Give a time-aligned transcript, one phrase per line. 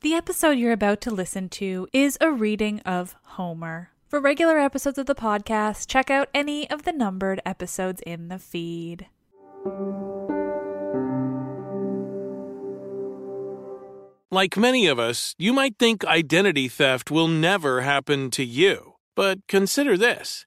[0.00, 3.90] The episode you're about to listen to is a reading of Homer.
[4.06, 8.38] For regular episodes of the podcast, check out any of the numbered episodes in the
[8.38, 9.06] feed.
[14.30, 18.94] Like many of us, you might think identity theft will never happen to you.
[19.14, 20.46] But consider this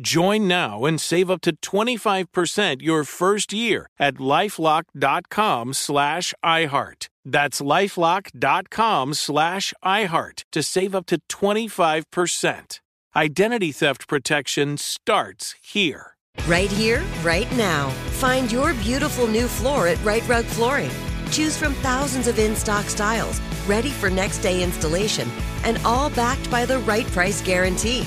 [0.00, 7.08] Join now and save up to 25% your first year at lifelock.com slash iHeart.
[7.22, 12.80] That's lifelock.com slash iHeart to save up to 25%.
[13.14, 16.16] Identity theft protection starts here.
[16.46, 17.90] Right here, right now.
[18.22, 20.90] Find your beautiful new floor at Right Rug Flooring.
[21.30, 25.28] Choose from thousands of in stock styles, ready for next day installation,
[25.64, 28.06] and all backed by the right price guarantee.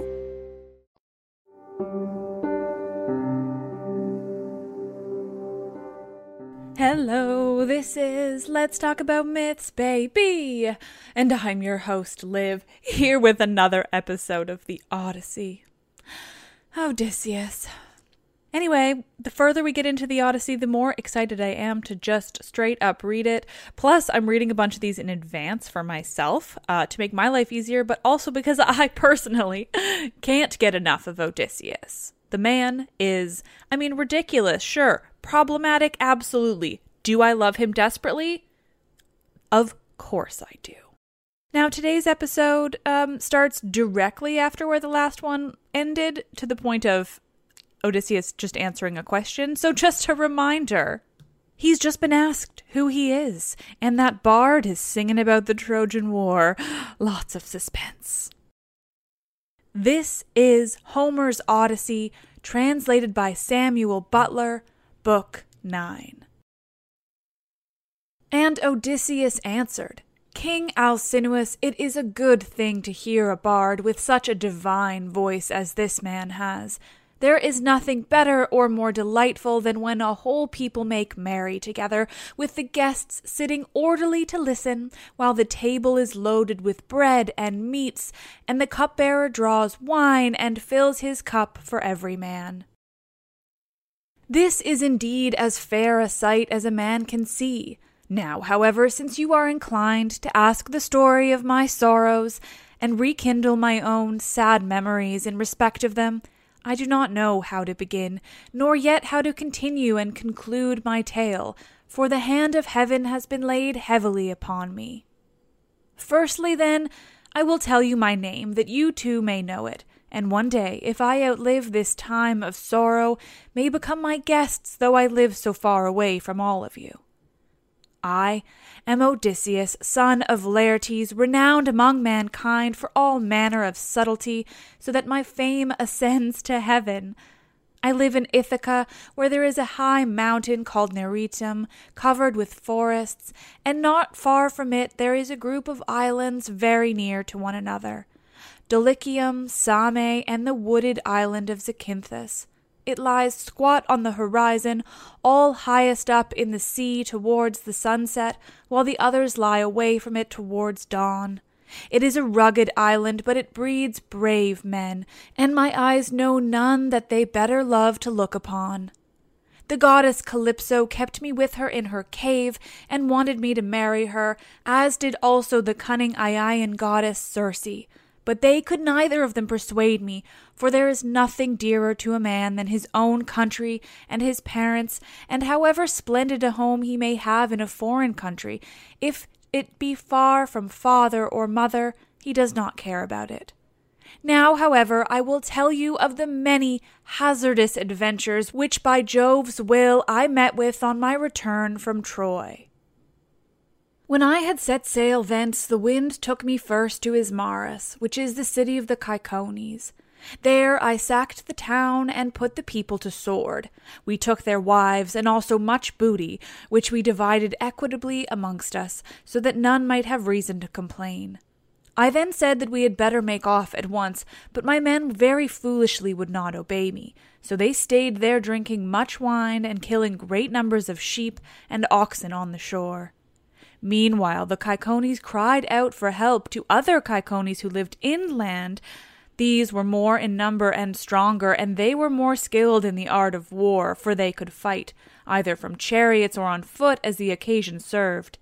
[6.93, 10.75] Hello, this is Let's Talk About Myths, baby!
[11.15, 15.63] And I'm your host, Liv, here with another episode of the Odyssey.
[16.77, 17.69] Odysseus.
[18.53, 22.43] Anyway, the further we get into the Odyssey, the more excited I am to just
[22.43, 23.45] straight up read it.
[23.77, 27.29] Plus, I'm reading a bunch of these in advance for myself uh, to make my
[27.29, 29.69] life easier, but also because I personally
[30.19, 32.11] can't get enough of Odysseus.
[32.31, 35.03] The man is, I mean, ridiculous, sure.
[35.21, 36.81] Problematic, absolutely.
[37.03, 38.45] Do I love him desperately?
[39.51, 40.73] Of course I do.
[41.53, 46.85] Now, today's episode um, starts directly after where the last one ended, to the point
[46.85, 47.19] of
[47.83, 49.57] Odysseus just answering a question.
[49.57, 51.03] So, just a reminder
[51.57, 56.11] he's just been asked who he is, and that bard is singing about the Trojan
[56.11, 56.55] War.
[56.99, 58.29] Lots of suspense.
[59.73, 62.11] This is Homer's Odyssey,
[62.43, 64.65] translated by Samuel Butler,
[65.01, 66.25] Book 9.
[68.33, 70.01] And Odysseus answered,
[70.33, 75.09] King Alcinous, it is a good thing to hear a bard with such a divine
[75.09, 76.77] voice as this man has.
[77.21, 82.07] There is nothing better or more delightful than when a whole people make merry together,
[82.35, 87.69] with the guests sitting orderly to listen, while the table is loaded with bread and
[87.69, 88.11] meats,
[88.47, 92.65] and the cupbearer draws wine and fills his cup for every man.
[94.27, 97.77] This is indeed as fair a sight as a man can see.
[98.09, 102.41] Now, however, since you are inclined to ask the story of my sorrows,
[102.81, 106.23] and rekindle my own sad memories in respect of them,
[106.63, 108.21] I do not know how to begin,
[108.53, 113.25] nor yet how to continue and conclude my tale, for the hand of heaven has
[113.25, 115.05] been laid heavily upon me.
[115.95, 116.89] Firstly, then,
[117.33, 120.79] I will tell you my name, that you too may know it, and one day,
[120.83, 123.17] if I outlive this time of sorrow,
[123.55, 126.99] may become my guests, though I live so far away from all of you.
[128.03, 128.43] I
[128.87, 134.45] am Odysseus, son of Laertes, renowned among mankind for all manner of subtlety,
[134.79, 137.15] so that my fame ascends to heaven.
[137.83, 138.85] I live in Ithaca,
[139.15, 143.33] where there is a high mountain called Neritum, covered with forests,
[143.65, 147.55] and not far from it there is a group of islands very near to one
[147.55, 148.05] another
[148.69, 152.45] Dulichium, Same, and the wooded island of Zacynthus.
[152.85, 154.83] It lies squat on the horizon,
[155.23, 158.37] all highest up in the sea towards the sunset,
[158.69, 161.41] while the others lie away from it towards dawn.
[161.89, 165.05] It is a rugged island, but it breeds brave men,
[165.37, 168.91] and my eyes know none that they better love to look upon.
[169.67, 174.07] The goddess Calypso kept me with her in her cave and wanted me to marry
[174.07, 177.85] her, as did also the cunning Aeaean goddess Circe.
[178.23, 180.23] But they could neither of them persuade me,
[180.53, 184.99] for there is nothing dearer to a man than his own country and his parents,
[185.27, 188.61] and however splendid a home he may have in a foreign country,
[188.99, 193.53] if it be far from father or mother, he does not care about it.
[194.23, 200.03] Now, however, I will tell you of the many hazardous adventures which by Jove's will
[200.07, 202.67] I met with on my return from Troy.
[204.11, 208.35] When I had set sail thence, the wind took me first to Ismarus, which is
[208.35, 209.93] the city of the Cicones.
[210.41, 213.69] There I sacked the town and put the people to sword.
[214.03, 219.39] We took their wives and also much booty, which we divided equitably amongst us, so
[219.39, 221.39] that none might have reason to complain.
[221.95, 225.47] I then said that we had better make off at once, but my men very
[225.47, 230.51] foolishly would not obey me, so they stayed there drinking much wine and killing great
[230.51, 233.13] numbers of sheep and oxen on the shore.
[233.81, 238.81] Meanwhile, the Cicones cried out for help to other Cicones who lived inland,
[239.41, 243.33] these were more in number and stronger, and they were more skilled in the art
[243.33, 244.93] of war, for they could fight,
[245.25, 248.37] either from chariots or on foot as the occasion served.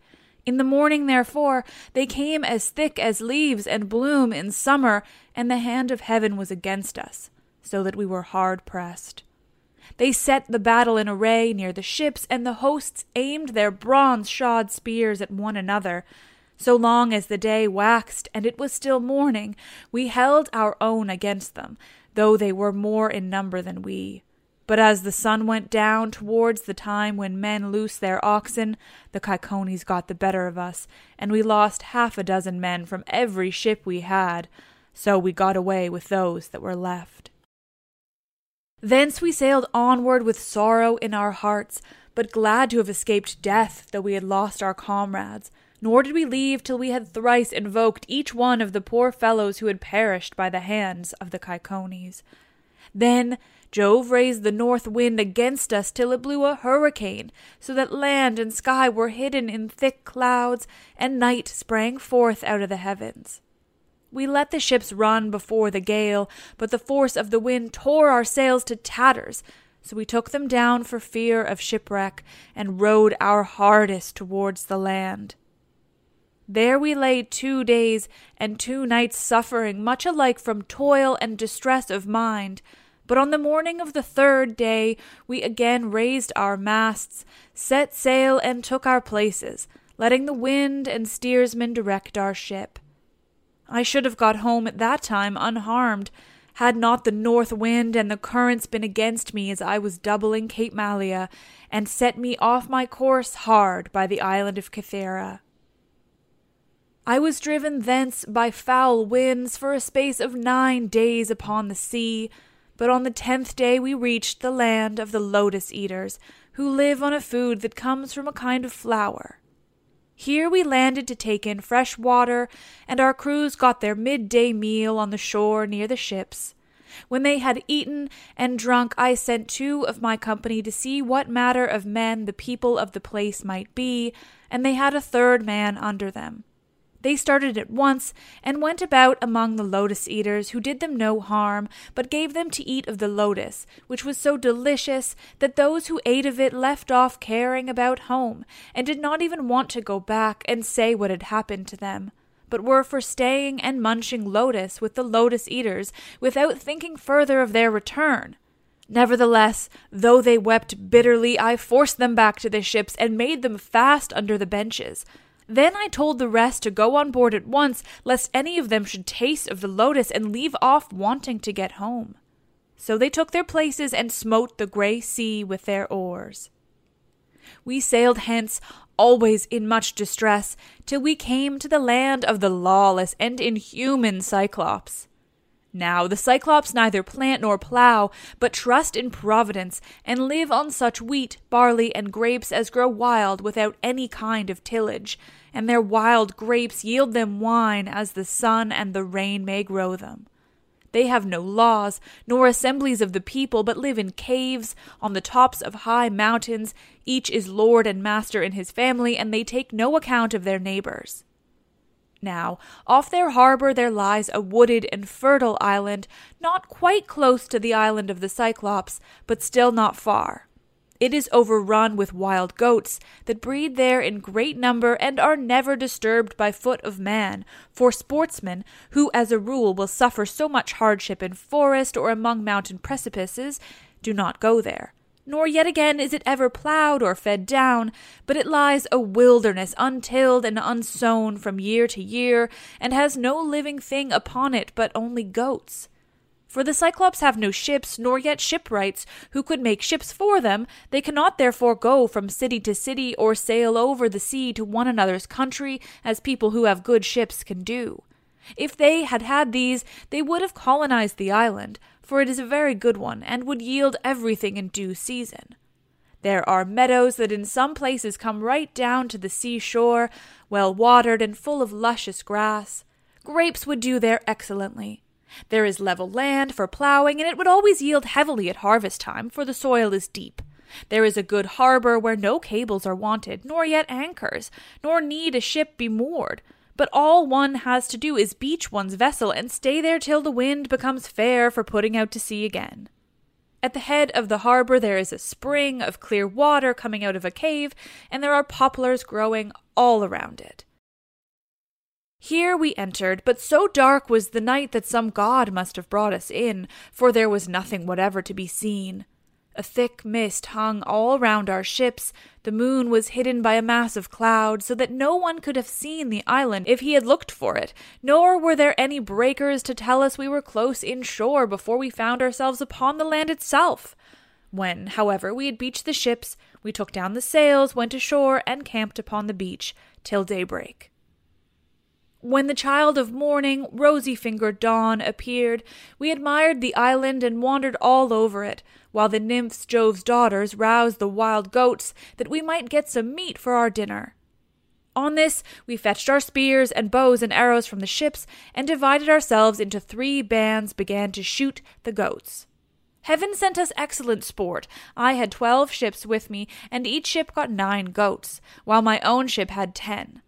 [0.45, 1.63] In the morning, therefore,
[1.94, 5.03] they came as thick as leaves and bloom in summer,
[5.33, 7.30] and the hand of heaven was against us,
[7.62, 9.24] so that we were hard pressed.
[9.97, 14.30] They set the battle in array near the ships, and the hosts aimed their bronze
[14.30, 16.06] shod spears at one another.
[16.57, 19.56] So long as the day waxed and it was still morning,
[19.91, 21.77] we held our own against them,
[22.15, 24.24] though they were more in number than we.
[24.68, 28.77] But as the sun went down towards the time when men loose their oxen,
[29.13, 30.88] the Cicones got the better of us,
[31.18, 34.47] and we lost half a dozen men from every ship we had.
[34.94, 37.31] So we got away with those that were left.
[38.81, 41.81] Thence we sailed onward with sorrow in our hearts,
[42.16, 46.26] but glad to have escaped death, though we had lost our comrades nor did we
[46.26, 50.36] leave till we had thrice invoked each one of the poor fellows who had perished
[50.36, 52.22] by the hands of the Cicones.
[52.94, 53.38] Then
[53.72, 58.40] Jove raised the north wind against us till it blew a hurricane, so that land
[58.40, 60.68] and sky were hidden in thick clouds,
[60.98, 63.42] and night sprang forth out of the heavens.
[64.11, 68.09] We let the ships run before the gale, but the force of the wind tore
[68.09, 69.44] our sails to tatters,
[69.81, 72.23] so we took them down for fear of shipwreck,
[72.56, 75.35] and rowed our hardest towards the land.
[76.51, 81.92] There we lay two days and two nights suffering much alike from toil and distress
[81.92, 82.63] of mind.
[83.06, 84.97] But on the morning of the third day
[85.28, 87.23] we again raised our masts,
[87.54, 89.68] set sail, and took our places,
[89.99, 92.80] letting the wind and steersman direct our ship.
[93.69, 96.09] I should have got home at that time unharmed,
[96.56, 100.47] had not the north wind and the currents been against me as I was doubling
[100.47, 101.30] Cape Malea,
[101.71, 105.40] and set me off my course hard by the island of Cythera.
[107.06, 111.76] I was driven thence by foul winds for a space of nine days upon the
[111.76, 112.30] sea,
[112.76, 116.19] but on the tenth day we reached the land of the lotus eaters,
[116.54, 119.39] who live on a food that comes from a kind of flower.
[120.21, 122.49] Here we landed to take in fresh water,
[122.90, 126.56] and our crews got their midday meal on the shore near the ships.
[127.07, 131.30] When they had eaten and drunk, I sent two of my company to see what
[131.30, 134.11] matter of men the people of the place might be,
[134.52, 136.44] and they had a third man under them.
[137.01, 138.13] They started at once
[138.44, 142.49] and went about among the lotus eaters, who did them no harm, but gave them
[142.51, 146.51] to eat of the lotus, which was so delicious that those who ate of it
[146.51, 148.44] left off caring about home,
[148.75, 152.11] and did not even want to go back and say what had happened to them,
[152.49, 157.53] but were for staying and munching lotus with the lotus eaters, without thinking further of
[157.53, 158.35] their return.
[158.89, 163.57] Nevertheless, though they wept bitterly, I forced them back to the ships and made them
[163.57, 165.06] fast under the benches
[165.51, 168.85] Then I told the rest to go on board at once, lest any of them
[168.85, 172.13] should taste of the lotus and leave off wanting to get home.
[172.77, 176.51] So they took their places and smote the grey sea with their oars.
[177.65, 178.61] We sailed hence,
[178.95, 184.21] always in much distress, till we came to the land of the lawless and inhuman
[184.21, 185.08] Cyclops.
[185.71, 188.09] Now the Cyclops neither plant nor plough,
[188.40, 193.42] but trust in Providence, and live on such wheat, barley, and grapes as grow wild
[193.42, 195.19] without any kind of tillage,
[195.54, 199.95] and their wild grapes yield them wine as the sun and the rain may grow
[199.95, 200.26] them.
[200.92, 205.21] They have no laws, nor assemblies of the people, but live in caves, on the
[205.21, 206.73] tops of high mountains.
[207.06, 210.57] Each is lord and master in his family, and they take no account of their
[210.57, 211.23] neighbors.
[212.21, 216.07] Now, off their harbor there lies a wooded and fertile island,
[216.42, 220.47] not quite close to the island of the Cyclops, but still not far.
[220.99, 225.78] It is overrun with wild goats that breed there in great number and are never
[225.78, 230.73] disturbed by foot of man, for sportsmen, who as a rule will suffer so much
[230.73, 233.61] hardship in forest or among mountain precipices,
[234.02, 234.94] do not go there
[235.26, 237.92] nor yet again is it ever ploughed or fed down,
[238.26, 242.49] but it lies a wilderness untilled and unsown from year to year,
[242.80, 245.88] and has no living thing upon it but only goats.
[246.49, 250.66] For the Cyclops have no ships, nor yet shipwrights, who could make ships for them.
[250.90, 254.88] They cannot therefore go from city to city, or sail over the sea to one
[254.88, 258.02] another's country, as people who have good ships can do.
[258.57, 261.78] If they had had these, they would have colonized the island,
[262.09, 265.54] for it is a very good one, and would yield everything in due season.
[266.23, 270.09] There are meadows that in some places come right down to the seashore,
[270.49, 272.83] well watered and full of luscious grass.
[273.23, 275.04] Grapes would do there excellently.
[275.49, 279.30] There is level land for ploughing, and it would always yield heavily at harvest time,
[279.30, 280.42] for the soil is deep.
[280.89, 284.49] There is a good harbor where no cables are wanted, nor yet anchors,
[284.83, 286.42] nor need a ship be moored,
[286.80, 290.31] but all one has to do is beach one's vessel and stay there till the
[290.31, 292.88] wind becomes fair for putting out to sea again.
[293.62, 297.18] At the head of the harbor there is a spring of clear water coming out
[297.18, 297.76] of a cave,
[298.09, 300.64] and there are poplars growing all around it.
[302.18, 306.14] Here we entered, but so dark was the night that some god must have brought
[306.14, 309.06] us in, for there was nothing whatever to be seen.
[309.59, 312.13] A thick mist hung all round our ships.
[312.44, 315.68] The moon was hidden by a mass of cloud, so that no one could have
[315.68, 319.75] seen the island if he had looked for it, nor were there any breakers to
[319.75, 323.97] tell us we were close inshore before we found ourselves upon the land itself.
[324.49, 328.63] When, however, we had beached the ships, we took down the sails, went ashore, and
[328.63, 329.75] camped upon the beach
[330.06, 330.89] till daybreak.
[332.21, 335.63] When the child of morning, rosy fingered dawn, appeared,
[335.97, 341.00] we admired the island and wandered all over it, while the nymphs Jove's daughters roused
[341.00, 344.16] the wild goats that we might get some meat for our dinner.
[344.96, 349.08] On this, we fetched our spears and bows and arrows from the ships, and divided
[349.08, 352.48] ourselves into three bands, began to shoot the goats.
[353.04, 354.68] Heaven sent us excellent sport.
[354.98, 359.28] I had twelve ships with me, and each ship got nine goats, while my own
[359.28, 360.22] ship had ten.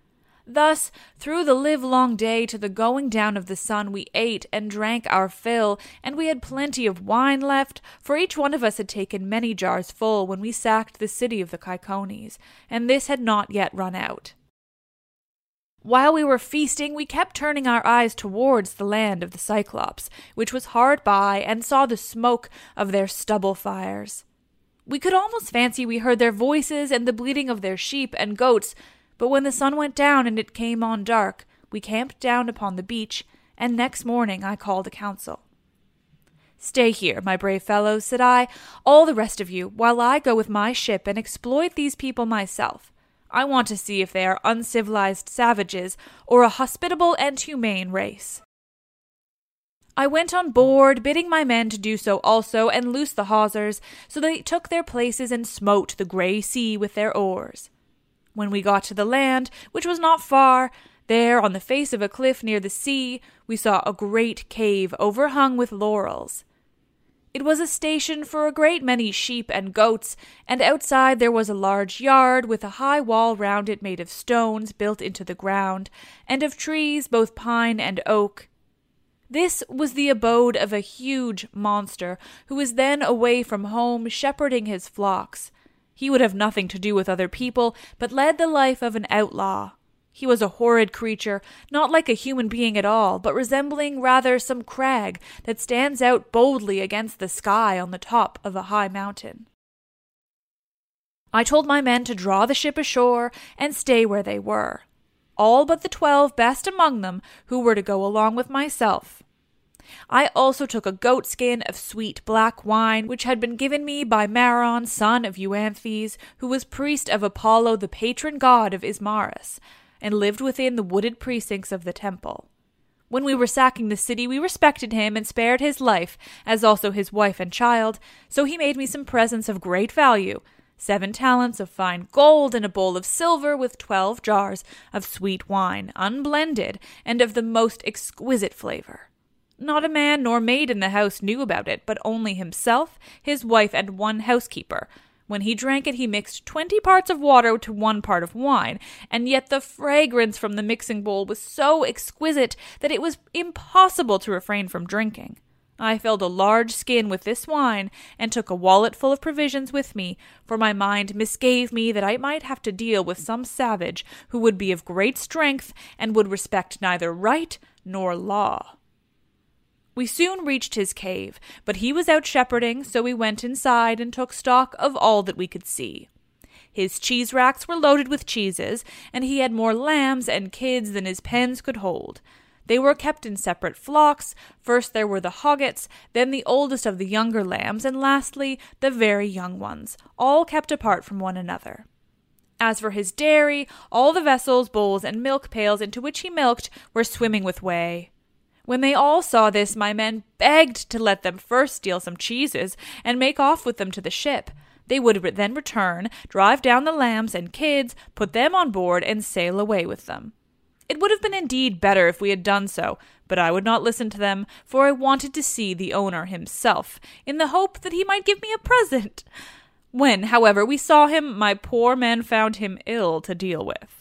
[0.53, 4.69] Thus, through the livelong day to the going down of the sun, we ate and
[4.69, 8.75] drank our fill, and we had plenty of wine left, for each one of us
[8.75, 12.37] had taken many jars full when we sacked the city of the Cicones,
[12.69, 14.33] and this had not yet run out.
[15.83, 20.09] While we were feasting, we kept turning our eyes towards the land of the Cyclops,
[20.35, 24.25] which was hard by, and saw the smoke of their stubble fires.
[24.85, 28.37] We could almost fancy we heard their voices and the bleating of their sheep and
[28.37, 28.75] goats
[29.21, 32.75] but when the sun went down and it came on dark, we camped down upon
[32.75, 33.23] the beach,
[33.55, 35.41] and next morning I called a council.
[36.57, 38.47] Stay here, my brave fellows, said I,
[38.83, 42.25] all the rest of you, while I go with my ship and exploit these people
[42.25, 42.91] myself.
[43.29, 48.41] I want to see if they are uncivilized savages or a hospitable and humane race.
[49.95, 53.81] I went on board, bidding my men to do so also, and loose the hawsers,
[54.07, 57.69] so they took their places and smote the grey sea with their oars.
[58.33, 60.71] When we got to the land, which was not far,
[61.07, 64.93] there on the face of a cliff near the sea, we saw a great cave
[64.99, 66.45] overhung with laurels.
[67.33, 71.49] It was a station for a great many sheep and goats, and outside there was
[71.49, 75.35] a large yard with a high wall round it made of stones built into the
[75.35, 75.89] ground,
[76.27, 78.49] and of trees, both pine and oak.
[79.29, 84.65] This was the abode of a huge monster, who was then away from home shepherding
[84.65, 85.51] his flocks.
[86.01, 89.05] He would have nothing to do with other people, but led the life of an
[89.11, 89.73] outlaw.
[90.11, 94.39] He was a horrid creature, not like a human being at all, but resembling rather
[94.39, 98.87] some crag that stands out boldly against the sky on the top of a high
[98.87, 99.45] mountain.
[101.31, 104.81] I told my men to draw the ship ashore and stay where they were.
[105.37, 109.21] all but the twelve best among them who were to go along with myself.
[110.09, 114.03] I also took a goat skin of sweet black wine, which had been given me
[114.03, 119.59] by Maron, son of Euanthes, who was priest of Apollo, the patron god of Ismarus,
[120.01, 122.49] and lived within the wooded precincts of the temple.
[123.09, 126.91] When we were sacking the city, we respected him and spared his life, as also
[126.91, 130.39] his wife and child, so he made me some presents of great value
[130.81, 135.47] seven talents of fine gold and a bowl of silver with twelve jars of sweet
[135.47, 139.10] wine, unblended, and of the most exquisite flavor.
[139.63, 143.45] Not a man nor maid in the house knew about it, but only himself, his
[143.45, 144.89] wife, and one housekeeper.
[145.27, 148.79] When he drank it, he mixed twenty parts of water to one part of wine,
[149.11, 154.17] and yet the fragrance from the mixing bowl was so exquisite that it was impossible
[154.19, 155.37] to refrain from drinking.
[155.77, 159.71] I filled a large skin with this wine, and took a wallet full of provisions
[159.71, 163.45] with me, for my mind misgave me that I might have to deal with some
[163.45, 168.77] savage who would be of great strength and would respect neither right nor law.
[169.93, 174.13] We soon reached his cave, but he was out shepherding, so we went inside and
[174.13, 176.07] took stock of all that we could see.
[176.71, 181.05] His cheese racks were loaded with cheeses, and he had more lambs and kids than
[181.05, 182.21] his pens could hold.
[182.67, 184.33] They were kept in separate flocks.
[184.61, 188.91] First there were the hoggets, then the oldest of the younger lambs, and lastly the
[188.91, 191.85] very young ones, all kept apart from one another.
[192.61, 196.69] As for his dairy, all the vessels, bowls, and milk pails into which he milked
[196.93, 198.10] were swimming with whey.
[198.65, 202.77] When they all saw this, my men begged to let them first steal some cheeses
[203.03, 204.51] and make off with them to the ship.
[204.87, 209.23] They would then return, drive down the lambs and kids, put them on board, and
[209.23, 210.33] sail away with them.
[210.89, 212.97] It would have been indeed better if we had done so,
[213.29, 216.99] but I would not listen to them, for I wanted to see the owner himself,
[217.25, 219.23] in the hope that he might give me a present.
[219.91, 224.00] When, however, we saw him, my poor men found him ill to deal with.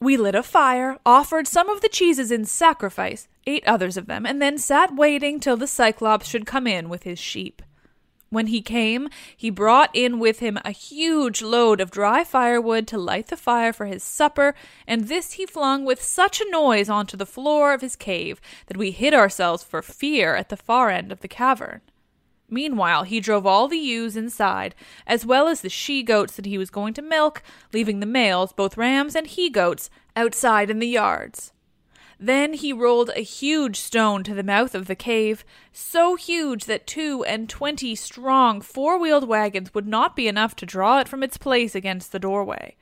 [0.00, 4.24] We lit a fire, offered some of the cheeses in sacrifice, ate others of them,
[4.24, 7.62] and then sat waiting till the Cyclops should come in with his sheep.
[8.30, 12.98] When he came, he brought in with him a huge load of dry firewood to
[12.98, 14.54] light the fire for his supper,
[14.86, 18.76] and this he flung with such a noise onto the floor of his cave that
[18.76, 21.80] we hid ourselves for fear at the far end of the cavern.
[22.50, 24.74] Meanwhile, he drove all the ewes inside,
[25.06, 28.52] as well as the she goats that he was going to milk, leaving the males,
[28.52, 31.52] both rams and he goats, outside in the yards.
[32.18, 36.86] Then he rolled a huge stone to the mouth of the cave, so huge that
[36.86, 41.22] two and twenty strong four wheeled wagons would not be enough to draw it from
[41.22, 42.76] its place against the doorway.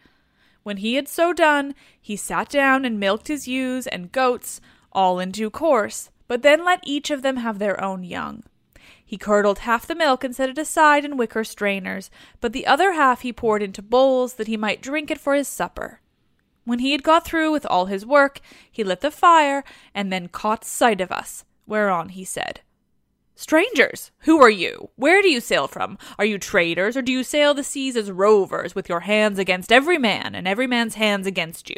[0.63, 5.19] When he had so done, he sat down and milked his ewes and goats, all
[5.19, 8.43] in due course, but then let each of them have their own young.
[9.07, 12.95] He curdled half the milk and set it aside in wicker strainers, but the other
[12.95, 16.01] half he poured into bowls that he might drink it for his supper.
[16.65, 19.63] When he had got through with all his work, he lit the fire
[19.95, 22.63] and then caught sight of us, whereon he said,
[23.37, 24.91] Strangers, who are you?
[24.97, 25.99] Where do you sail from?
[26.19, 29.71] Are you traders, or do you sail the seas as rovers, with your hands against
[29.71, 31.77] every man, and every man's hands against you?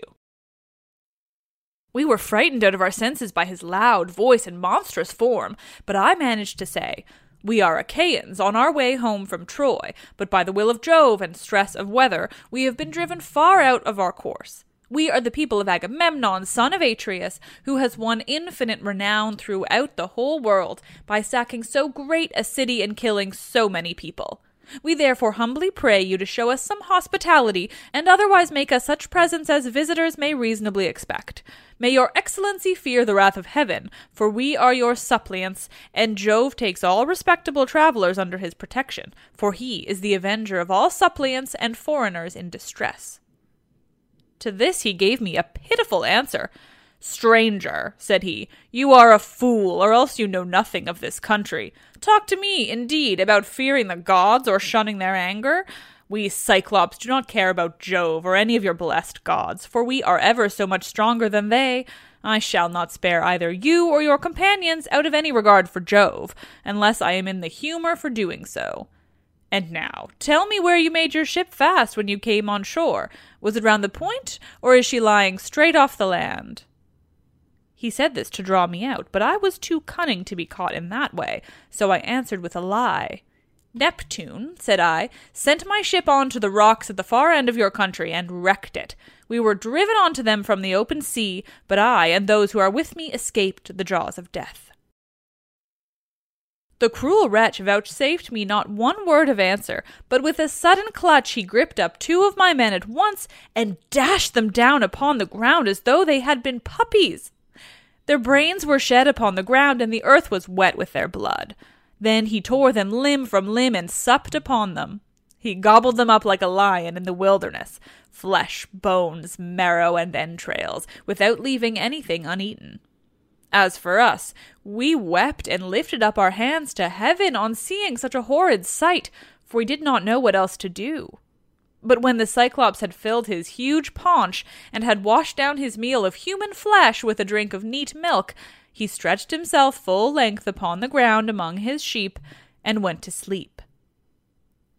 [1.92, 5.96] We were frightened out of our senses by his loud voice and monstrous form, but
[5.96, 7.04] I managed to say,
[7.42, 11.22] We are Achaeans on our way home from Troy, but by the will of Jove
[11.22, 14.64] and stress of weather, we have been driven far out of our course.
[14.90, 19.96] We are the people of Agamemnon, son of Atreus, who has won infinite renown throughout
[19.96, 24.42] the whole world by sacking so great a city and killing so many people.
[24.82, 29.10] We therefore humbly pray you to show us some hospitality, and otherwise make us such
[29.10, 31.42] presents as visitors may reasonably expect.
[31.78, 36.56] May your excellency fear the wrath of heaven, for we are your suppliants, and Jove
[36.56, 41.54] takes all respectable travellers under his protection, for he is the avenger of all suppliants
[41.56, 43.20] and foreigners in distress.
[44.40, 46.50] To this he gave me a pitiful answer.
[47.00, 51.72] Stranger, said he, you are a fool, or else you know nothing of this country.
[52.00, 55.64] Talk to me, indeed, about fearing the gods or shunning their anger.
[56.08, 60.02] We Cyclops do not care about Jove or any of your blessed gods, for we
[60.02, 61.86] are ever so much stronger than they.
[62.24, 66.34] I shall not spare either you or your companions out of any regard for Jove,
[66.64, 68.88] unless I am in the humor for doing so.
[69.52, 73.08] And now, tell me where you made your ship fast when you came on shore.
[73.40, 76.64] Was it round the point, or is she lying straight off the land?
[77.80, 80.74] He said this to draw me out, but I was too cunning to be caught
[80.74, 83.22] in that way, so I answered with a lie.
[83.72, 87.56] Neptune, said I, sent my ship on to the rocks at the far end of
[87.56, 88.96] your country and wrecked it.
[89.28, 92.58] We were driven on to them from the open sea, but I and those who
[92.58, 94.72] are with me escaped the jaws of death.
[96.80, 101.30] The cruel wretch vouchsafed me not one word of answer, but with a sudden clutch
[101.34, 105.26] he gripped up two of my men at once and dashed them down upon the
[105.26, 107.30] ground as though they had been puppies.
[108.08, 111.54] Their brains were shed upon the ground, and the earth was wet with their blood.
[112.00, 115.02] Then he tore them limb from limb and supped upon them.
[115.38, 117.78] He gobbled them up like a lion in the wilderness,
[118.10, 122.80] flesh, bones, marrow, and entrails, without leaving anything uneaten.
[123.52, 124.32] As for us,
[124.64, 129.10] we wept and lifted up our hands to heaven on seeing such a horrid sight,
[129.44, 131.18] for we did not know what else to do.
[131.88, 136.04] But when the Cyclops had filled his huge paunch and had washed down his meal
[136.04, 138.34] of human flesh with a drink of neat milk,
[138.70, 142.18] he stretched himself full length upon the ground among his sheep
[142.62, 143.62] and went to sleep.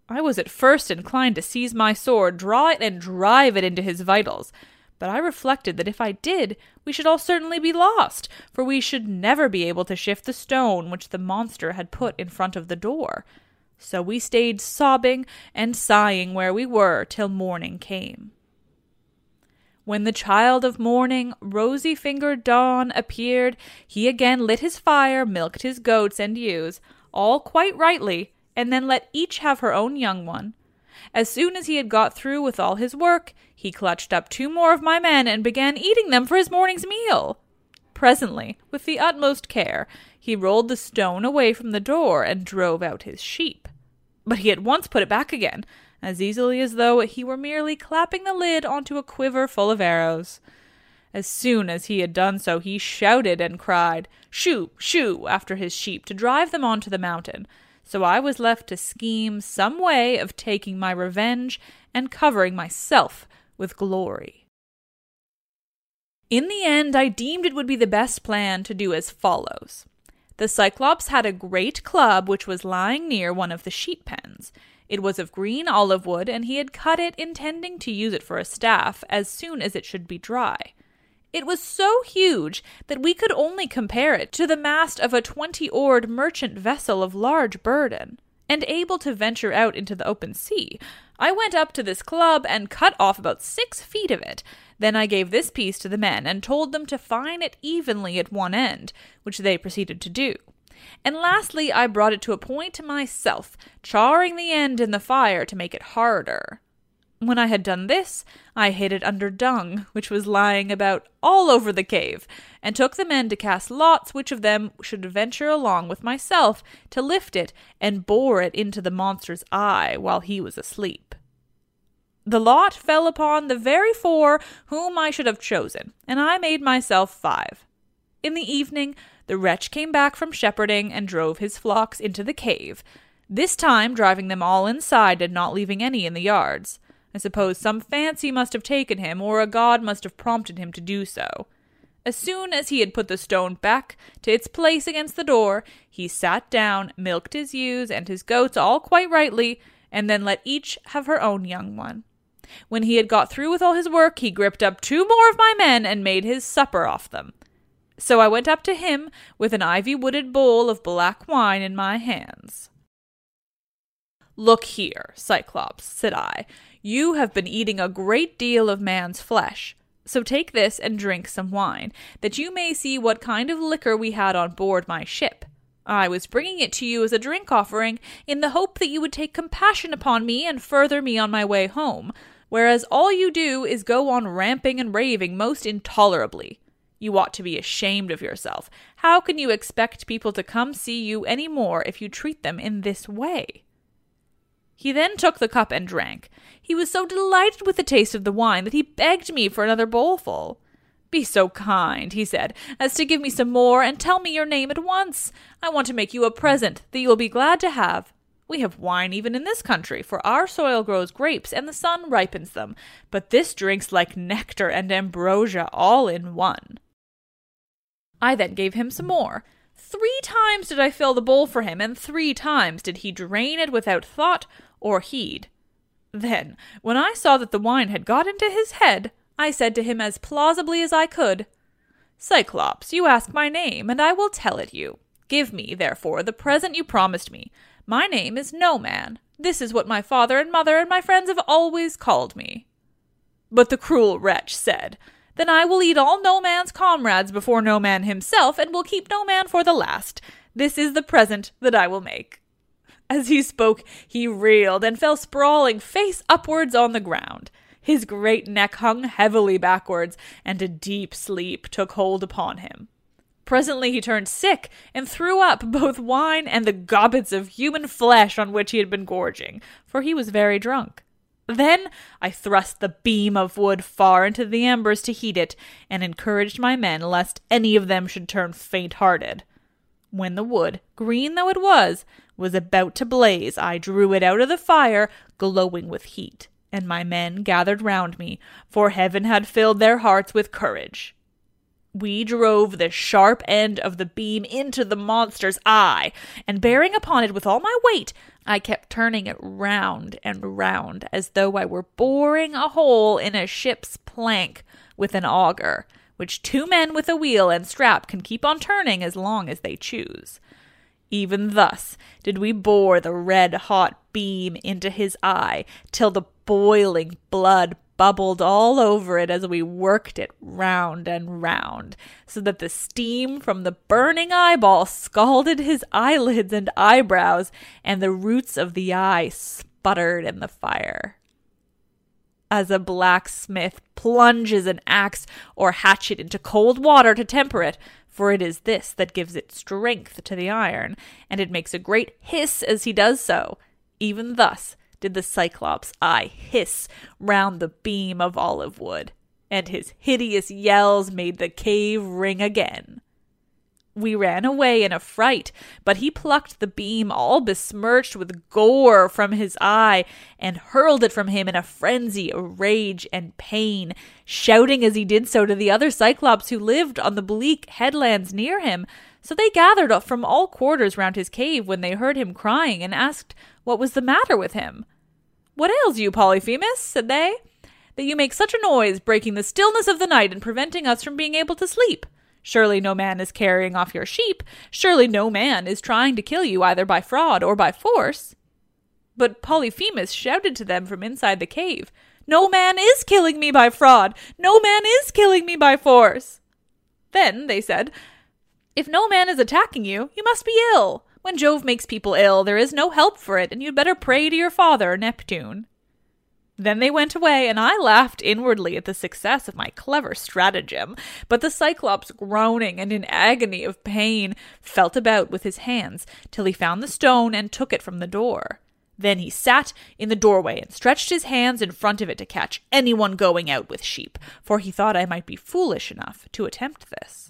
[0.07, 3.81] I was at first inclined to seize my sword, draw it, and drive it into
[3.81, 4.53] his vitals
[4.99, 8.81] but I reflected that if I did, we should all certainly be lost, for we
[8.81, 12.57] should never be able to shift the stone which the monster had put in front
[12.57, 13.23] of the door.
[13.79, 18.31] So we stayed sobbing and sighing where we were till morning came.
[19.85, 25.63] When the child of morning, rosy fingered dawn, appeared, he again lit his fire, milked
[25.63, 26.79] his goats and ewes,
[27.11, 30.53] all quite rightly, and then let each have her own young one.
[31.13, 34.49] As soon as he had got through with all his work, he clutched up two
[34.49, 37.39] more of my men and began eating them for his morning's meal.
[37.99, 39.85] Presently, with the utmost care,
[40.17, 43.67] he rolled the stone away from the door and drove out his sheep.
[44.25, 45.65] But he at once put it back again,
[46.01, 49.81] as easily as though he were merely clapping the lid onto a quiver full of
[49.81, 50.39] arrows.
[51.13, 55.75] As soon as he had done so, he shouted and cried, Shoo, shoo, after his
[55.75, 57.47] sheep to drive them on to the mountain,
[57.83, 61.59] so I was left to scheme some way of taking my revenge
[61.93, 64.45] and covering myself with glory.
[66.29, 69.85] In the end, I deemed it would be the best plan to do as follows.
[70.37, 74.53] The Cyclops had a great club which was lying near one of the sheep pens.
[74.87, 78.23] It was of green olive wood, and he had cut it intending to use it
[78.23, 80.57] for a staff as soon as it should be dry.
[81.33, 85.21] It was so huge that we could only compare it to the mast of a
[85.21, 90.33] twenty oared merchant vessel of large burden, and able to venture out into the open
[90.33, 90.79] sea.
[91.19, 94.41] I went up to this club and cut off about six feet of it.
[94.79, 98.17] Then I gave this piece to the men and told them to fine it evenly
[98.17, 100.35] at one end, which they proceeded to do.
[101.03, 105.45] And lastly, I brought it to a point myself, charring the end in the fire
[105.45, 106.61] to make it harder.
[107.21, 108.23] When I had done this,
[108.55, 112.25] I hid it under dung, which was lying about all over the cave,
[112.63, 116.63] and took the men to cast lots which of them should venture along with myself
[116.91, 121.13] to lift it and bore it into the monster's eye while he was asleep.
[122.29, 126.61] The lot fell upon the very four whom I should have chosen, and I made
[126.61, 127.65] myself five.
[128.21, 128.93] In the evening,
[129.25, 132.83] the wretch came back from shepherding and drove his flocks into the cave,
[133.27, 136.77] this time driving them all inside and not leaving any in the yards.
[137.15, 140.71] I suppose some fancy must have taken him, or a god must have prompted him
[140.73, 141.47] to do so.
[142.05, 145.63] As soon as he had put the stone back to its place against the door,
[145.89, 149.59] he sat down, milked his ewes and his goats all quite rightly,
[149.91, 152.03] and then let each have her own young one.
[152.67, 155.37] When he had got through with all his work, he gripped up two more of
[155.37, 157.33] my men and made his supper off them.
[157.97, 161.75] So I went up to him with an ivy wooded bowl of black wine in
[161.75, 162.69] my hands.
[164.35, 166.45] Look here, Cyclops, said I.
[166.81, 169.75] You have been eating a great deal of man's flesh.
[170.05, 173.97] So take this and drink some wine, that you may see what kind of liquor
[173.97, 175.43] we had on board my ship.
[175.85, 179.01] I was bringing it to you as a drink offering, in the hope that you
[179.01, 182.13] would take compassion upon me and further me on my way home,
[182.49, 186.59] whereas all you do is go on ramping and raving most intolerably.
[186.99, 188.69] You ought to be ashamed of yourself.
[188.97, 192.59] How can you expect people to come see you any more if you treat them
[192.59, 193.63] in this way?
[194.75, 196.29] He then took the cup and drank.
[196.61, 199.63] He was so delighted with the taste of the wine that he begged me for
[199.63, 200.59] another bowlful.
[201.11, 204.45] Be so kind, he said, as to give me some more and tell me your
[204.45, 205.33] name at once.
[205.61, 208.13] I want to make you a present that you will be glad to have.
[208.49, 212.09] We have wine even in this country, for our soil grows grapes and the sun
[212.09, 212.75] ripens them,
[213.11, 216.79] but this drinks like nectar and ambrosia all in one.
[218.21, 219.45] I then gave him some more.
[219.77, 223.59] Three times did I fill the bowl for him, and three times did he drain
[223.59, 224.45] it without thought
[224.79, 225.47] or heed.
[226.11, 229.83] Then, when I saw that the wine had got into his head, I said to
[229.83, 231.45] him as plausibly as I could,
[232.17, 234.99] Cyclops, you ask my name, and I will tell it you.
[235.29, 237.51] Give me, therefore, the present you promised me.
[237.89, 239.17] My name is No Man.
[239.39, 242.67] This is what my father and mother and my friends have always called me.
[243.51, 244.99] But the cruel wretch said,
[245.37, 249.09] Then I will eat all No Man's comrades before No Man himself, and will keep
[249.09, 250.21] No Man for the last.
[250.53, 252.43] This is the present that I will make.
[253.09, 257.49] As he spoke, he reeled and fell sprawling face upwards on the ground.
[257.81, 262.89] His great neck hung heavily backwards, and a deep sleep took hold upon him.
[263.49, 268.37] Presently he turned sick and threw up both wine and the gobbets of human flesh
[268.37, 271.03] on which he had been gorging, for he was very drunk.
[271.47, 271.89] Then
[272.21, 275.55] I thrust the beam of wood far into the embers to heat it,
[275.89, 279.43] and encouraged my men lest any of them should turn faint hearted.
[280.11, 282.05] When the wood, green though it was,
[282.37, 285.09] was about to blaze, I drew it out of the fire,
[285.39, 290.35] glowing with heat, and my men gathered round me, for heaven had filled their hearts
[290.35, 291.15] with courage.
[291.99, 296.11] We drove the sharp end of the beam into the monster's eye,
[296.47, 298.13] and bearing upon it with all my weight,
[298.45, 303.35] I kept turning it round and round as though I were boring a hole in
[303.35, 304.63] a ship's plank
[304.97, 305.85] with an auger,
[306.17, 309.59] which two men with a wheel and strap can keep on turning as long as
[309.59, 310.39] they choose.
[311.11, 317.17] Even thus did we bore the red hot beam into his eye till the boiling
[317.29, 322.69] blood bubbled all over it as we worked it round and round, so that the
[322.69, 327.51] steam from the burning eyeball scalded his eyelids and eyebrows,
[327.83, 331.17] and the roots of the eye sputtered in the fire.
[332.49, 335.25] As a blacksmith plunges an axe
[335.57, 339.51] or hatchet into cold water to temper it, for it is this that gives it
[339.51, 340.95] strength to the iron,
[341.29, 343.57] and it makes a great hiss as he does so.
[343.99, 346.87] Even thus did the Cyclops' eye hiss
[347.19, 349.11] round the beam of olive wood,
[349.49, 353.01] and his hideous yells made the cave ring again.
[353.95, 355.51] We ran away in a fright,
[355.83, 360.05] but he plucked the beam all besmirched with gore from his eye
[360.39, 365.03] and hurled it from him in a frenzy of rage and pain, shouting as he
[365.03, 368.85] did so to the other Cyclops who lived on the bleak headlands near him.
[369.21, 372.83] So they gathered up from all quarters round his cave when they heard him crying
[372.83, 374.85] and asked what was the matter with him.
[375.55, 376.79] What ails you, Polyphemus?
[376.79, 377.35] said they,
[377.95, 381.03] that you make such a noise, breaking the stillness of the night and preventing us
[381.03, 382.05] from being able to sleep.
[382.41, 384.41] Surely no man is carrying off your sheep.
[384.71, 388.35] Surely no man is trying to kill you either by fraud or by force.
[389.17, 391.91] But Polyphemus shouted to them from inside the cave,
[392.25, 394.15] No man is killing me by fraud.
[394.37, 396.39] No man is killing me by force.
[397.11, 397.91] Then, they said,
[398.79, 401.03] if no man is attacking you, you must be ill.
[401.21, 404.29] When Jove makes people ill, there is no help for it, and you'd better pray
[404.29, 405.67] to your father, Neptune.
[406.57, 410.95] Then they went away, and I laughed inwardly at the success of my clever stratagem.
[411.27, 416.45] But the Cyclops, groaning and in agony of pain, felt about with his hands till
[416.45, 418.61] he found the stone and took it from the door.
[418.97, 422.25] Then he sat in the doorway and stretched his hands in front of it to
[422.25, 426.45] catch anyone going out with sheep, for he thought I might be foolish enough to
[426.45, 427.29] attempt this.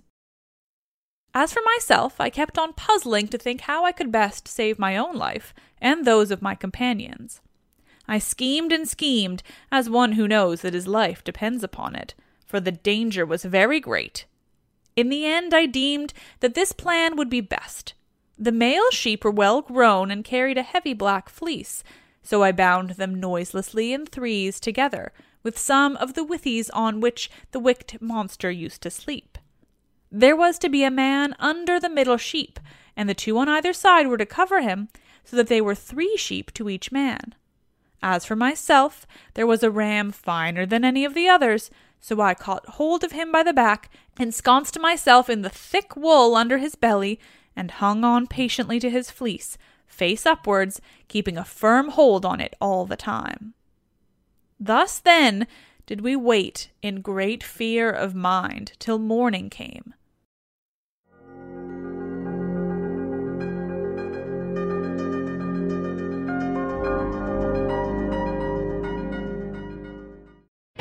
[1.41, 4.97] As for myself, I kept on puzzling to think how I could best save my
[4.97, 7.39] own life and those of my companions.
[8.09, 12.13] I schemed and schemed, as one who knows that his life depends upon it,
[12.45, 14.25] for the danger was very great.
[14.97, 17.93] In the end, I deemed that this plan would be best.
[18.37, 21.85] The male sheep were well grown and carried a heavy black fleece,
[22.21, 27.31] so I bound them noiselessly in threes together, with some of the withies on which
[27.51, 29.37] the wicked monster used to sleep.
[30.11, 32.59] There was to be a man under the middle sheep,
[32.97, 34.89] and the two on either side were to cover him,
[35.23, 37.35] so that they were three sheep to each man.
[38.01, 41.69] As for myself, there was a ram finer than any of the others,
[41.99, 46.35] so I caught hold of him by the back, ensconced myself in the thick wool
[46.35, 47.19] under his belly,
[47.55, 52.55] and hung on patiently to his fleece, face upwards, keeping a firm hold on it
[52.59, 53.53] all the time.
[54.59, 55.45] Thus, then,
[55.85, 59.93] did we wait in great fear of mind till morning came.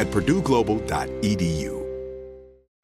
[0.00, 1.79] at purdueglobal.edu.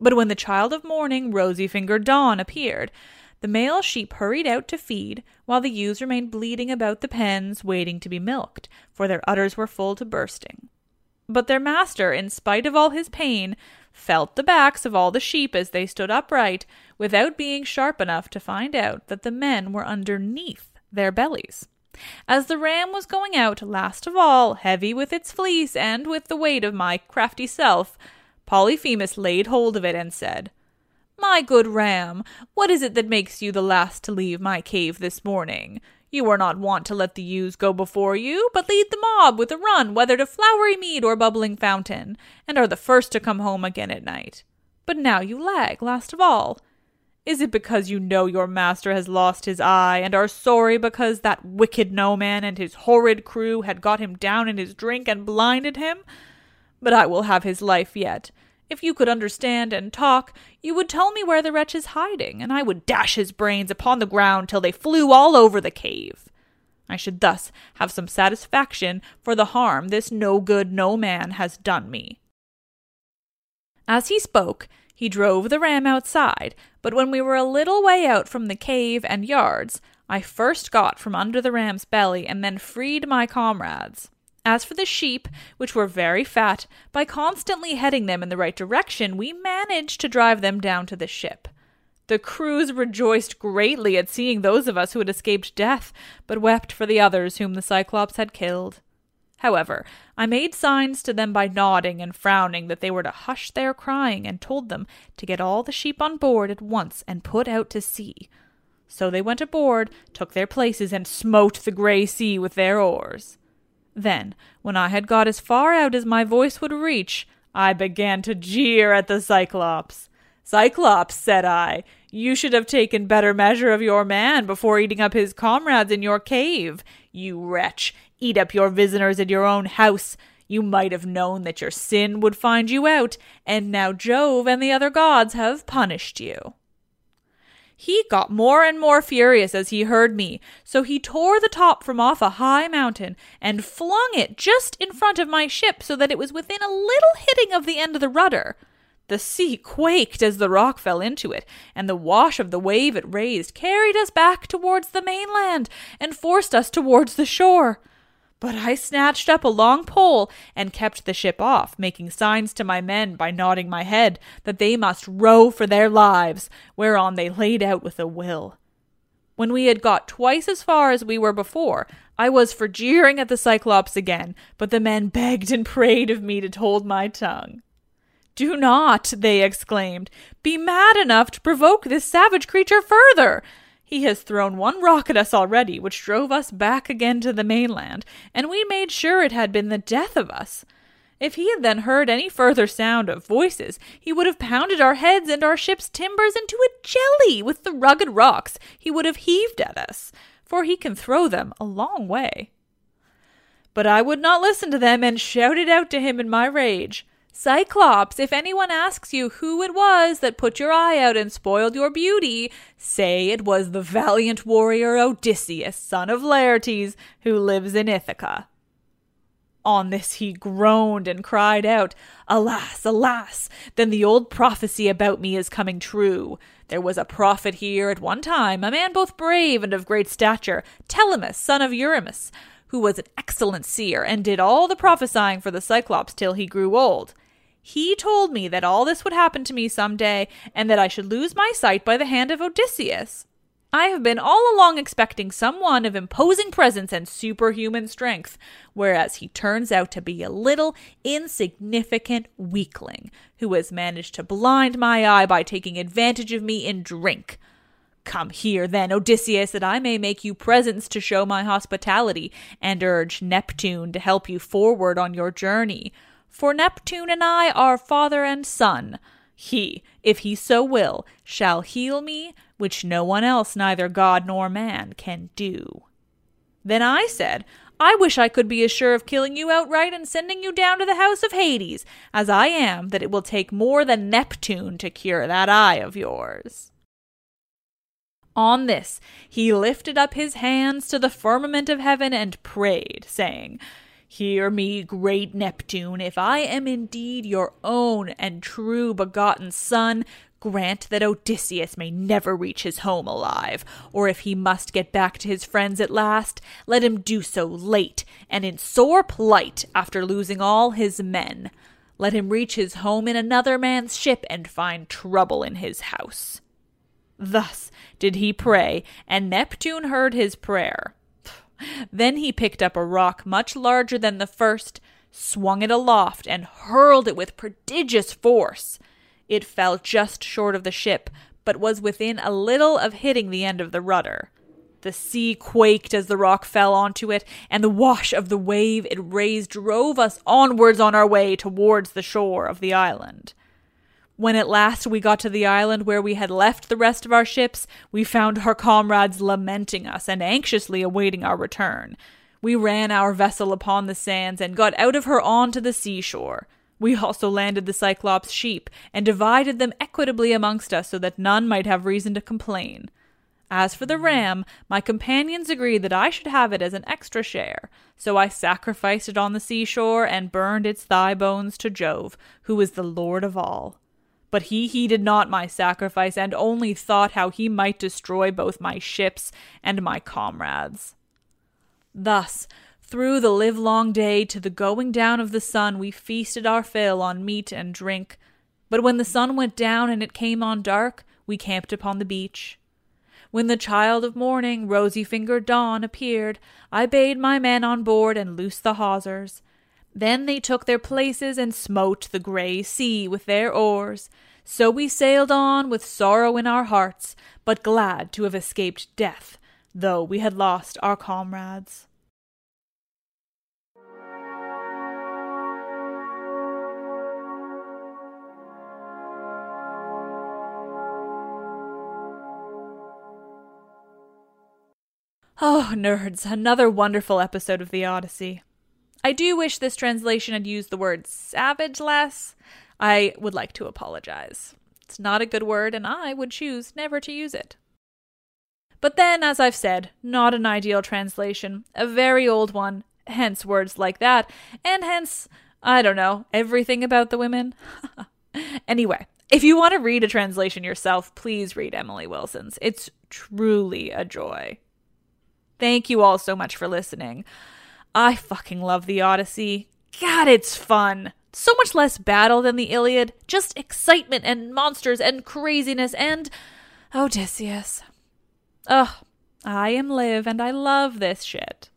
[0.00, 2.90] But when the child of morning, rosy fingered Dawn, appeared,
[3.40, 7.62] the male sheep hurried out to feed, while the ewes remained bleating about the pens,
[7.62, 10.68] waiting to be milked, for their udders were full to bursting.
[11.28, 13.56] But their master, in spite of all his pain,
[13.92, 16.66] felt the backs of all the sheep as they stood upright,
[16.98, 21.68] without being sharp enough to find out that the men were underneath their bellies.
[22.28, 26.28] As the ram was going out last of all, heavy with its fleece and with
[26.28, 27.98] the weight of my crafty self,
[28.46, 30.50] Polyphemus laid hold of it and said,
[31.18, 32.22] My good ram,
[32.54, 35.80] what is it that makes you the last to leave my cave this morning?
[36.12, 39.38] You are not wont to let the ewes go before you, but lead the mob
[39.38, 42.16] with a run, whether to flowery mead or bubbling fountain,
[42.46, 44.44] and are the first to come home again at night.
[44.86, 46.58] But now you lag last of all.
[47.26, 51.20] Is it because you know your master has lost his eye, and are sorry because
[51.20, 55.08] that wicked no man and his horrid crew had got him down in his drink
[55.08, 55.98] and blinded him?
[56.80, 58.30] But I will have his life yet.
[58.68, 62.42] If you could understand and talk, you would tell me where the wretch is hiding,
[62.42, 65.70] and I would dash his brains upon the ground till they flew all over the
[65.70, 66.28] cave.
[66.88, 71.56] I should thus have some satisfaction for the harm this no good no man has
[71.56, 72.20] done me.
[73.88, 78.06] As he spoke, He drove the ram outside, but when we were a little way
[78.06, 82.42] out from the cave and yards, I first got from under the ram's belly and
[82.42, 84.10] then freed my comrades.
[84.46, 85.26] As for the sheep,
[85.56, 90.08] which were very fat, by constantly heading them in the right direction, we managed to
[90.08, 91.48] drive them down to the ship.
[92.06, 95.92] The crews rejoiced greatly at seeing those of us who had escaped death,
[96.28, 98.78] but wept for the others whom the Cyclops had killed.
[99.38, 99.84] However,
[100.16, 103.74] I made signs to them by nodding and frowning that they were to hush their
[103.74, 104.86] crying, and told them
[105.16, 108.28] to get all the sheep on board at once and put out to sea.
[108.86, 113.38] So they went aboard, took their places, and smote the grey sea with their oars.
[113.96, 118.20] Then, when I had got as far out as my voice would reach, I began
[118.22, 120.10] to jeer at the Cyclops.
[120.44, 125.14] Cyclops, said I, you should have taken better measure of your man before eating up
[125.14, 126.84] his comrades in your cave.
[127.10, 130.18] You wretch, eat up your visitors in your own house.
[130.46, 133.16] You might have known that your sin would find you out,
[133.46, 136.54] and now Jove and the other gods have punished you.
[137.78, 141.84] He got more and more furious as he heard me, so he tore the top
[141.84, 145.94] from off a high mountain and flung it just in front of my ship so
[145.96, 148.56] that it was within a little hitting of the end of the rudder.
[149.08, 152.96] The sea quaked as the rock fell into it, and the wash of the wave
[152.96, 155.68] it raised carried us back towards the mainland
[156.00, 157.78] and forced us towards the shore.
[158.38, 162.64] But I snatched up a long pole and kept the ship off, making signs to
[162.64, 167.30] my men by nodding my head that they must row for their lives, whereon they
[167.30, 168.58] laid out with a will.
[169.36, 171.86] When we had got twice as far as we were before,
[172.18, 176.22] I was for jeering at the Cyclops again, but the men begged and prayed of
[176.22, 177.62] me to hold my tongue.
[178.34, 180.10] Do not, they exclaimed,
[180.42, 183.42] be mad enough to provoke this savage creature further.
[183.86, 187.44] He has thrown one rock at us already, which drove us back again to the
[187.44, 190.64] mainland, and we made sure it had been the death of us.
[191.20, 194.94] If he had then heard any further sound of voices, he would have pounded our
[194.94, 199.16] heads and our ship's timbers into a jelly with the rugged rocks he would have
[199.18, 200.10] heaved at us,
[200.44, 202.50] for he can throw them a long way.
[203.72, 207.06] But I would not listen to them and shouted out to him in my rage.
[207.38, 211.74] Cyclops, if anyone asks you who it was that put your eye out and spoiled
[211.74, 217.88] your beauty, say it was the valiant warrior Odysseus, son of Laertes, who lives in
[217.88, 218.48] Ithaca.
[219.66, 221.94] On this he groaned and cried out,
[222.26, 226.38] Alas, alas, then the old prophecy about me is coming true.
[226.68, 230.08] There was a prophet here at one time, a man both brave and of great
[230.08, 232.30] stature, Telemus, son of Eurymus,
[232.68, 236.46] who was an excellent seer, and did all the prophesying for the Cyclops till he
[236.46, 237.12] grew old.
[237.68, 240.86] He told me that all this would happen to me some day, and that I
[240.86, 243.26] should lose my sight by the hand of Odysseus.
[243.72, 248.38] I have been all along expecting some one of imposing presence and superhuman strength,
[248.72, 254.78] whereas he turns out to be a little insignificant weakling who has managed to blind
[254.78, 257.36] my eye by taking advantage of me in drink.
[258.04, 262.30] Come here, then, Odysseus, that I may make you presents to show my hospitality,
[262.62, 265.92] and urge Neptune to help you forward on your journey.
[266.36, 268.98] For Neptune and I are father and son.
[269.34, 274.50] He, if he so will, shall heal me, which no one else, neither god nor
[274.50, 275.84] man, can do.
[276.62, 277.46] Then I said,
[277.80, 280.78] I wish I could be as sure of killing you outright and sending you down
[280.78, 284.76] to the house of Hades, as I am that it will take more than Neptune
[284.76, 286.70] to cure that eye of yours.
[288.36, 293.58] On this, he lifted up his hands to the firmament of heaven and prayed, saying,
[294.08, 300.04] Hear me, great Neptune, if I am indeed your own and true begotten son,
[300.38, 305.18] grant that Odysseus may never reach his home alive, or if he must get back
[305.18, 310.06] to his friends at last, let him do so late and in sore plight after
[310.06, 311.50] losing all his men.
[311.98, 316.40] Let him reach his home in another man's ship and find trouble in his house.
[317.18, 320.94] Thus did he pray, and Neptune heard his prayer.
[321.92, 324.80] Then he picked up a rock much larger than the first,
[325.10, 328.78] swung it aloft, and hurled it with prodigious force.
[329.28, 331.10] It fell just short of the ship,
[331.44, 334.30] but was within a little of hitting the end of the rudder.
[334.82, 338.86] The sea quaked as the rock fell onto it, and the wash of the wave
[338.90, 343.34] it raised drove us onwards on our way towards the shore of the island.
[344.18, 347.12] When at last we got to the island where we had left the rest of
[347.12, 351.98] our ships, we found our comrades lamenting us and anxiously awaiting our return.
[352.40, 355.74] We ran our vessel upon the sands and got out of her on to the
[355.74, 356.48] seashore.
[356.78, 361.46] We also landed the Cyclops' sheep and divided them equitably amongst us so that none
[361.46, 362.90] might have reason to complain.
[363.50, 367.22] As for the ram, my companions agreed that I should have it as an extra
[367.22, 372.16] share, so I sacrificed it on the seashore and burned its thigh bones to Jove,
[372.42, 373.78] who is the lord of all.
[374.36, 378.78] But he heeded not my sacrifice, and only thought how he might destroy both my
[378.78, 379.32] ships
[379.62, 380.94] and my comrades.
[381.94, 382.46] Thus,
[382.82, 387.00] through the livelong day to the going down of the sun, we feasted our fill
[387.00, 388.18] on meat and drink.
[388.68, 392.04] But when the sun went down and it came on dark, we camped upon the
[392.04, 392.58] beach.
[393.30, 396.38] When the child of morning, rosy fingered dawn, appeared,
[396.70, 399.40] I bade my men on board and loose the hawsers.
[399.96, 404.10] Then they took their places and smote the grey sea with their oars.
[404.44, 407.16] So we sailed on with sorrow in our hearts,
[407.46, 409.38] but glad to have escaped death,
[409.74, 411.86] though we had lost our comrades.
[425.40, 428.42] Oh, nerds, another wonderful episode of the Odyssey.
[429.06, 432.34] I do wish this translation had used the word savage less.
[432.80, 434.56] I would like to apologize.
[434.82, 437.54] It's not a good word, and I would choose never to use it.
[438.80, 443.78] But then, as I've said, not an ideal translation, a very old one, hence words
[443.78, 444.28] like that,
[444.64, 445.28] and hence,
[445.62, 447.54] I don't know, everything about the women.
[448.66, 452.58] anyway, if you want to read a translation yourself, please read Emily Wilson's.
[452.60, 454.58] It's truly a joy.
[455.60, 457.24] Thank you all so much for listening.
[457.98, 459.68] I fucking love the Odyssey.
[460.02, 461.14] God, it's fun.
[461.32, 466.28] So much less battle than the Iliad, just excitement and monsters and craziness and
[466.94, 467.82] Odysseus.
[468.66, 468.90] Ugh,
[469.46, 471.70] I am Liv and I love this shit.